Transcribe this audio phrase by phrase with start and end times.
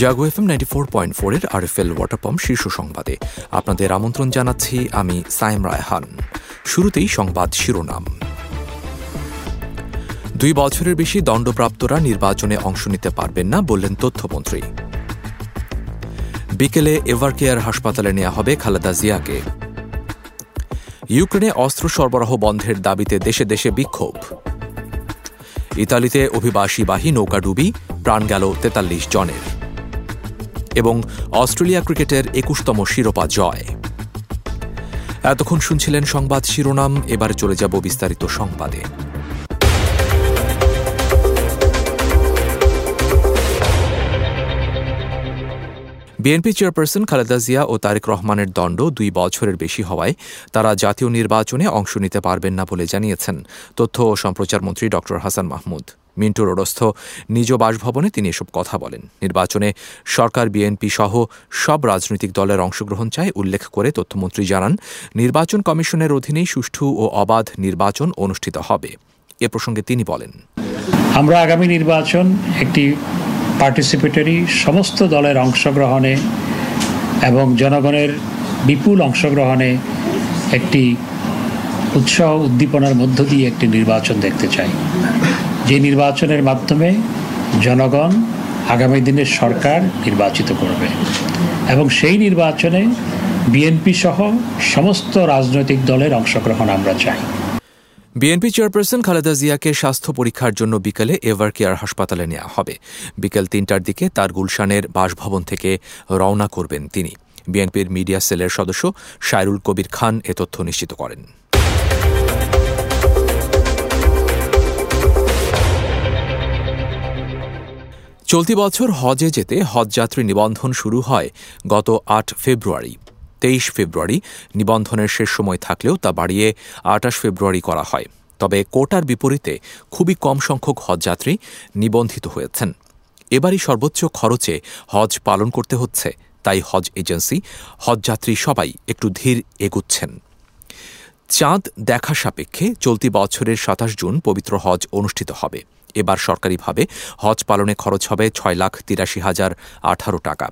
[0.00, 3.16] Jago F M ninety four point four এর R F L water pump শীর্ষ সংবাদে।
[3.50, 6.04] আপনাদের আমন্ত্রণ জানাচ্ছি আমি সাইম রায়হান।
[6.64, 8.04] শুরুতেই সংবাদ শিরোনাম।
[10.36, 14.62] দুই বছরের বেশি দণ্ডপ্রাপ্তরা নির্বাচনে অংশ নিতে পারবেন না বললেন তথ্যমন্ত্রী।
[16.52, 19.38] বিকেলে এভারকেয়ার হাসপাতালে নেওয়া হবে খালেদা জিয়াকে।
[21.08, 24.14] ইউক্রেনে অস্ত্র সরবরাহ বন্ধের দাবিতে দেশে দেশে বিক্ষোভ।
[25.76, 27.72] ইতালিতে অভিবাসীবাহী নৌকাডুবি
[28.04, 29.59] প্রাণ গেল তেতাল্লিশ জনের।
[30.74, 31.02] এবং
[31.32, 33.64] অস্ট্রেলিয়া ক্রিকেটের একুশতম শিরোপা জয়।
[35.22, 38.80] এতক্ষণ শুনছিলেন সংবাদ শিরোনাম, এবার চলে যাব বিস্তারিত সংবাদে।
[46.18, 50.14] বিএনপি চেয়ারপারসন খালেদা জিয়া ও তারেক রহমানের দণ্ড দুই বছরের বেশি হওয়ায়
[50.52, 53.44] তারা জাতীয় নির্বাচনে অংশ নিতে পারবেন না বলে জানিয়েছেন।
[53.76, 55.90] তথ্য ও সম্প্রচার মন্ত্রী ড হাসান মাহমুদ।
[56.20, 56.78] মিন্টু রোডস্থ
[57.36, 59.68] নিজ বাসভবনে তিনি এসব কথা বলেন। নির্বাচনে
[60.16, 61.12] সরকার, বিএনপি সহ
[61.64, 64.72] সব রাজনৈতিক দলের অংশগ্রহণ চায় উল্লেখ করে তথ্যমন্ত্রী জানান,
[65.14, 68.90] নির্বাচন কমিশনের অধীনেই সুষ্ঠু ও অবাধ নির্বাচন অনুষ্ঠিত হবে।
[69.40, 70.32] এ প্রসঙ্গে তিনি বলেন।
[71.20, 72.26] আমরা আগামী নির্বাচন
[72.60, 72.82] একটি
[73.60, 76.14] পার্টিসিপেটরি সমস্ত দলের অংশগ্রহণে
[77.30, 78.10] এবং জনগণের
[78.66, 79.70] বিপুল অংশগ্রহণে
[80.52, 80.82] একটি
[81.94, 84.70] উৎসাহ উদ্দীপনার মধ্য দিয়ে একটি নির্বাচন দেখতে চাই।
[85.70, 86.88] যে নির্বাচনের মাধ্যমে
[87.66, 88.12] জনগণ
[88.74, 90.86] আগামী দিনের সরকার নির্বাচিত করবে
[91.72, 92.82] এবং সেই নির্বাচনে
[93.52, 94.18] বিএনপি সহ
[94.74, 97.20] সমস্ত রাজনৈতিক দলের অংশগ্রহণ আমরা চাই।
[98.16, 102.74] বিএনপি চেয়ারপারসন খালেদা জিয়াকে স্বাস্থ্য পরীক্ষার জন্য বিকেলে এভার কেয়ার হাসপাতালে নেওয়া হবে।
[103.22, 105.70] বিকেল তিনটার দিকে তার গুলশানের বাসভবন থেকে
[106.20, 107.12] রওনা করবেন তিনি।
[107.52, 108.82] বিএনপির মিডিয়া সেলের সদস্য
[109.28, 111.20] শায়রুল কবির খান এ তথ্য নিশ্চিত করেন।
[118.32, 121.28] চলতি বছর হজে যেতে হজযাত্রী নিবন্ধন শুরু হয়
[121.74, 122.92] গত আট ফেব্রুয়ারি।
[123.42, 124.16] তেইশ ফেব্রুয়ারি
[124.58, 126.48] নিবন্ধনের শেষ সময় থাকলেও তা বাড়িয়ে
[126.94, 128.06] আটাশ ফেব্রুয়ারি করা হয়।
[128.40, 129.54] তবে কোটার বিপরীতে
[129.94, 131.32] খুবই কম সংখ্যক হজযাত্রী
[131.82, 132.68] নিবন্ধিত হয়েছেন।
[133.36, 134.54] এবারই সর্বোচ্চ খরচে
[134.94, 136.08] হজ পালন করতে হচ্ছে,
[136.44, 137.38] তাই হজ এজেন্সি
[137.86, 140.10] হজযাত্রী সবাই একটু ধীর এগুচ্ছেন।
[141.36, 145.60] চাঁদ দেখা সাপেক্ষে চলতি বছরের সাতাশ জুন পবিত্র হজ অনুষ্ঠিত হবে।
[146.00, 146.82] এবার সরকারিভাবে
[147.18, 149.50] হজ পালনে খরচ হবে ছয় লাখ তিরাশি হাজার
[149.82, 150.46] আঠারো টাকা।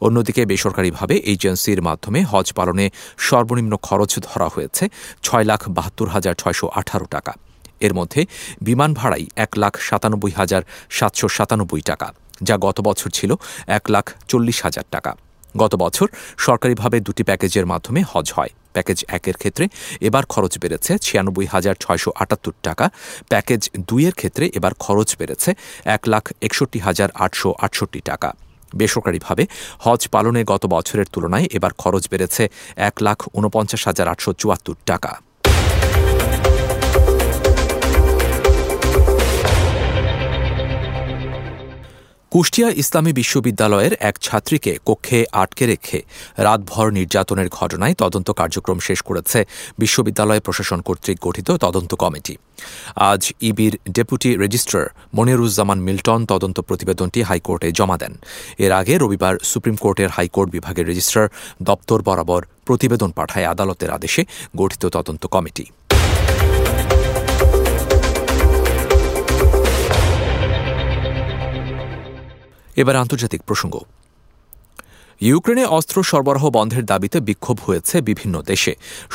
[0.00, 2.86] অন্যদিকে বেসরকারিভাবে এজেন্সির মাধ্যমে হজ পালনে
[3.18, 4.84] সর্বনিম্ন খরচ ধরা হয়েছে
[5.22, 7.32] ছয় লাখ বাহাত্তর হাজার ছয়শো আঠারো টাকা।
[7.80, 8.20] এর মধ্যে
[8.62, 12.08] বিমান ভাড়াই এক লাখ সাতানব্বই হাজার সাতশো সাতানব্বই টাকা,
[12.42, 13.30] যা গত বছর ছিল
[13.66, 15.12] এক লাখ চল্লিশ হাজার টাকা।
[15.56, 16.06] গত বছর
[16.38, 19.64] সরকারিভাবে দুটি প্যাকেজের মাধ্যমে হজ হয়। প্যাকেজ একের ক্ষেত্রে
[20.08, 22.86] এবার খরচ বেড়েছে ছিয়ানব্বই হাজার ছয়শো আটাত্তর টাকা।
[23.32, 25.50] প্যাকেজ দুইয়ের ক্ষেত্রে এবার খরচ বেড়েছে
[25.96, 28.30] এক লাখ একষট্টি হাজার আটশো আটষট্টি টাকা।
[28.78, 29.44] বেসরকারিভাবে
[29.84, 32.42] হজ পালনে গত বছরের তুলনায় এবার খরচ বেড়েছে
[32.88, 35.12] এক লাখ ঊনপঞ্চাশ হাজার আটশো চুয়াত্তর টাকা।
[42.32, 45.98] কুষ্টিয়া ইসলামী বিশ্ববিদ্যালয়ের এক ছাত্রীকে কক্ষে আটকে রেখে
[46.46, 49.38] রাতভর নির্যাতনের ঘটনায় তদন্ত কার্যক্রম শেষ করেছে
[49.78, 52.34] বিশ্ববিদ্যালয় প্রশাসন কর্তৃক গঠিত তদন্ত কমিটি।
[53.10, 54.86] আজ ইবির ডেপুটি রেজিস্ট্রার
[55.16, 58.12] মনিরুজ্জামান মিল্টন তদন্ত প্রতিবেদনটি হাইকোর্টে জমা দেন।
[58.64, 61.28] এর আগে রবিবার সুপ্রিম কোর্টের হাইকোর্ট বিভাগের রেজিস্ট্রার
[61.62, 64.22] দপ্তর বরাবর প্রতিবেদন পাঠায় আদালতের আদেশে
[64.56, 65.64] গঠিত তদন্ত কমিটি।
[72.80, 73.74] এবার আন্তর্জাতিক প্রসঙ্গ।
[75.20, 78.72] ইউক্রেনে অস্ত্র সরবরাহ বন্ধের দাবিতে বিক্ষোভ হয়েছে বিভিন্ন দেশে।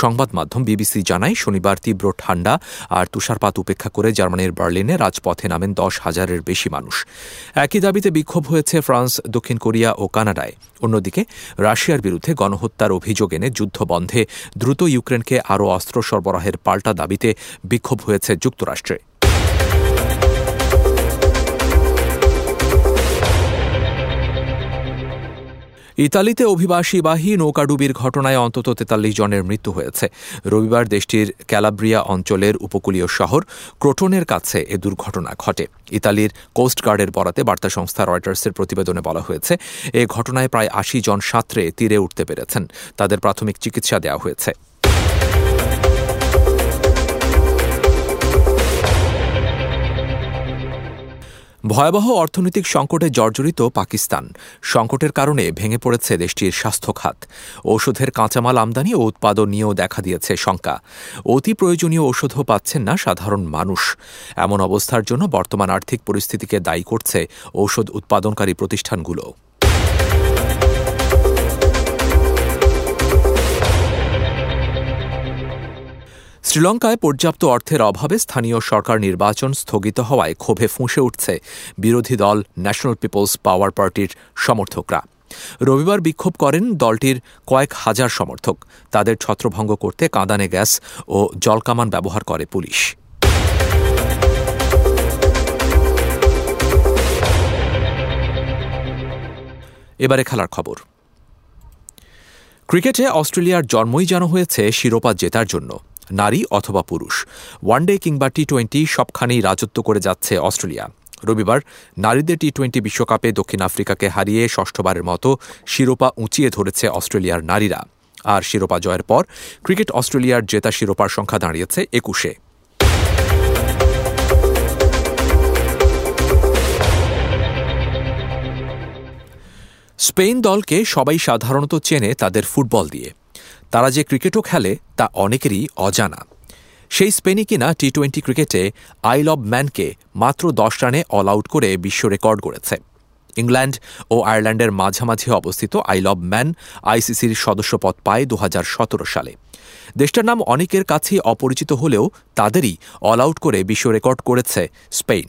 [0.00, 2.54] সংবাদ মাধ্যম বিবিসি জানায়, শনিবার তীব্র ঠান্ডা
[2.98, 6.96] আর তুষারপাত উপেক্ষা করে জার্মানির বার্লিনে রাজপথে নামেন দশ হাজারের বেশি মানুষ।
[7.64, 11.22] একই দাবিতে বিক্ষোভ হয়েছে ফ্রান্স, দক্ষিণ কোরিয়া ও কানাডায়। অন্যদিকে,
[11.58, 14.20] রাশিয়ার বিরুদ্ধে গণহত্যার অভিযোগ এনে যুদ্ধ বন্ধে
[14.58, 17.28] দ্রুত ইউক্রেনকে আরও অস্ত্র সরবরাহের পাল্টা দাবিতে
[17.64, 18.98] বিক্ষোভ হয়েছে যুক্তরাষ্ট্রে।
[25.98, 30.08] ইতালিতে অভিবাসীবাহী নৌকাডুবির ঘটনায় অন্তত তেতাল্লিশ জনের মৃত্যু হয়েছে।
[30.46, 33.42] রবিবার দেশটির ক্যালাব্রিয়া অঞ্চলের উপকূলীয় শহর
[33.78, 39.56] ক্রোটনের কাছে এ দুর্ঘটনা ঘটে। ইতালির কোস্টগার্ডের বরাতে বার্তা সংস্থা রয়টার্সের প্রতিবেদনে বলা হয়েছে,
[39.92, 42.62] এ ঘটনায় প্রায় আশি জন সাঁতরে তীরে উঠতে পেরেছেন।
[42.96, 44.52] তাদের প্রাথমিক চিকিৎসা দেওয়া হয়েছে।
[51.64, 54.24] ভয়াবহ অর্থনৈতিক সংকটে জর্জরিত পাকিস্তান।
[54.62, 57.16] সংকটের কারণে ভেঙে পড়েছে দেশটির স্বাস্থ্য খাত।
[57.66, 60.80] ঔষধের কাঁচামাল আমদানি ও উৎপাদন নিয়েও দেখা দিয়েছে শঙ্কা।
[61.26, 63.96] অতি প্রয়োজনীয় ঔষধও পাচ্ছেন না সাধারণ মানুষ।
[64.36, 69.45] এমন অবস্থার জন্য বর্তমান আর্থিক পরিস্থিতিকে দায়ী করছে ঔষধ উৎপাদনকারী প্রতিষ্ঠানগুলো।
[76.56, 81.34] শ্রীলঙ্কায় পর্যাপ্ত অর্থের অভাবে স্থানীয় সরকার নির্বাচন স্থগিত হওয়ায় ক্ষোভে ফুঁসে উঠছে
[81.78, 85.00] বিরোধী দল ন্যাশনাল পিপলস পাওয়ার পার্টির সমর্থকরা।
[85.62, 88.56] রবিবার বিক্ষোভ করেন দলটির কয়েক হাজার সমর্থক।
[88.90, 90.70] তাদের ছত্রভঙ্গ করতে কাঁদানে গ্যাস
[91.08, 92.78] ও জলকামান ব্যবহার করে পুলিশ।
[99.98, 100.76] এবারে খেলার খবর।
[102.68, 105.72] ক্রিকেটে অস্ট্রেলিয়ার জন্মই যেন হয়েছে শিরোপা জেতার জন্য।
[106.12, 107.26] নারী অথবা পুরুষ।
[107.62, 110.88] ওয়ানডে কিংবা টি টোয়েন্টি সবখানেই রাজত্ব করে যাচ্ছে অস্ট্রেলিয়া।
[111.24, 111.60] রবিবার
[111.98, 117.86] নারীদের টি টোয়েন্টি বিশ্বকাপে দক্ষিণ আফ্রিকাকে হারিয়ে ষষ্ঠবারের মতো শিরোপা উঁচিয়ে ধরেছে অস্ট্রেলিয়ার নারীরা।
[118.24, 119.24] আর শিরোপা জয়ের পর
[119.64, 122.34] ক্রিকেট অস্ট্রেলিয়ার জেতা শিরোপার সংখ্যা দাঁড়িয়েছে একুশে।
[129.98, 133.12] স্পেন দলকে সবাই সাধারণত চেনে তাদের ফুটবল দিয়ে।
[133.72, 136.20] তারা যে ক্রিকেটও খেলে তা অনেকেরই অজানা।
[136.90, 138.62] সেই স্পেনই কিনা টি টোয়েন্টি ক্রিকেটে
[139.02, 139.86] আইল অব ম্যানকে
[140.22, 142.76] মাত্র দশ রানে অল আউট করে বিশ্ব রেকর্ড গড়েছে।
[143.36, 143.74] ইংল্যান্ড
[144.14, 146.48] ও আয়ারল্যান্ডের মাঝামাঝি অবস্থিত আই লব ম্যান
[146.92, 149.32] আইসিসির সদস্যপদ পায় দু হাজার সতেরো সালে।
[149.98, 152.04] দেশটার নাম অনেকের কাছেই অপরিচিত হলেও
[152.34, 152.74] তাদেরই
[153.10, 154.62] অল আউট করে বিশ্ব রেকর্ড করেছে
[154.98, 155.28] স্পেন।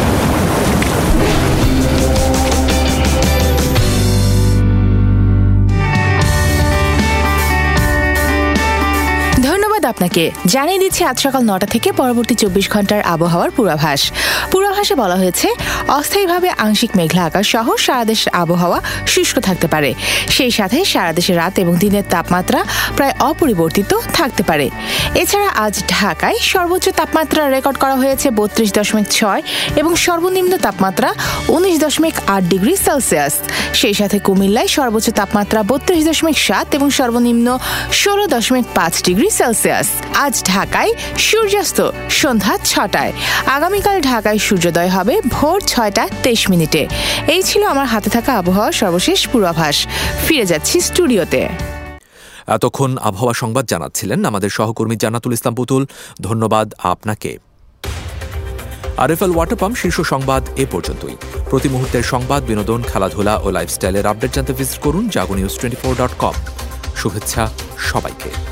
[9.81, 10.23] ধন্যবাদ আপনাকে।
[10.53, 14.01] জানিয়ে দিচ্ছি আজ সকাল নটা থেকে পরবর্তী চব্বিশ ঘণ্টার আবহাওয়ার পূর্বাভাস।
[14.51, 15.47] পূর্বাভাসে বলা হয়েছে,
[15.99, 18.79] অস্থায়ীভাবে আংশিক মেঘলা আকাশ সহ সারা দেশের আবহাওয়া
[19.13, 19.89] শুষ্ক থাকতে পারে।
[20.35, 22.59] সেই সাথে সারা দেশের রাত এবং দিনের তাপমাত্রা
[22.97, 24.67] প্রায় অপরিবর্তিত থাকতে পারে।
[25.21, 29.41] এছাড়া আজ ঢাকায় সর্বোচ্চ তাপমাত্রা রেকর্ড করা হয়েছে বত্রিশ দশমিক ছয়
[29.81, 31.09] এবং সর্বনিম্ন তাপমাত্রা
[31.55, 33.33] উনিশ দশমিক আট ডিগ্রি সেলসিয়াস।
[33.79, 37.47] সেই সাথে কুমিল্লায় সর্বোচ্চ তাপমাত্রা বত্রিশ দশমিক সাত এবং সর্বনিম্ন
[38.01, 39.69] ষোলো দশমিক পাঁচ ডিগ্রি সেলসিয়াস।
[40.25, 40.91] আজ ঢাকায়
[41.27, 41.79] সূর্যাস্ত,
[42.21, 43.11] সন্ধ্যা ছটায়।
[43.57, 46.81] আগামীকাল ঢাকায় সূর্যোদয় হবে ভোর ছয়টা তেইশ মিনিটে।
[47.35, 49.77] এই ছিল আমার হাতে থাকা আবহাওয়া সর্বশেষ পূর্বাভাস।
[50.25, 51.41] ফিরে যাচ্ছি স্টুডিওতে।
[52.55, 55.83] এতক্ষণ আবহাওয়া সংবাদ জানাচ্ছিলেন আমাদের সহকর্মী জানাতুল ইসলাম পুতুল।
[56.27, 57.31] ধন্যবাদ আপনাকে।
[59.03, 61.15] আরএফএল ওয়াটার পাম্প শীর্ষ সংবাদ এ পর্যন্তই।
[61.49, 65.93] প্রতি মুহূর্তের সংবাদ, বিনোদন, খেলাধুলা ও লাইফস্টাইলের আপডেট জানতে ভিজিট করুন Jago news twenty four
[66.01, 66.35] dot com
[66.99, 67.43] শুভেচ্ছা
[67.91, 68.50] সবাইকে।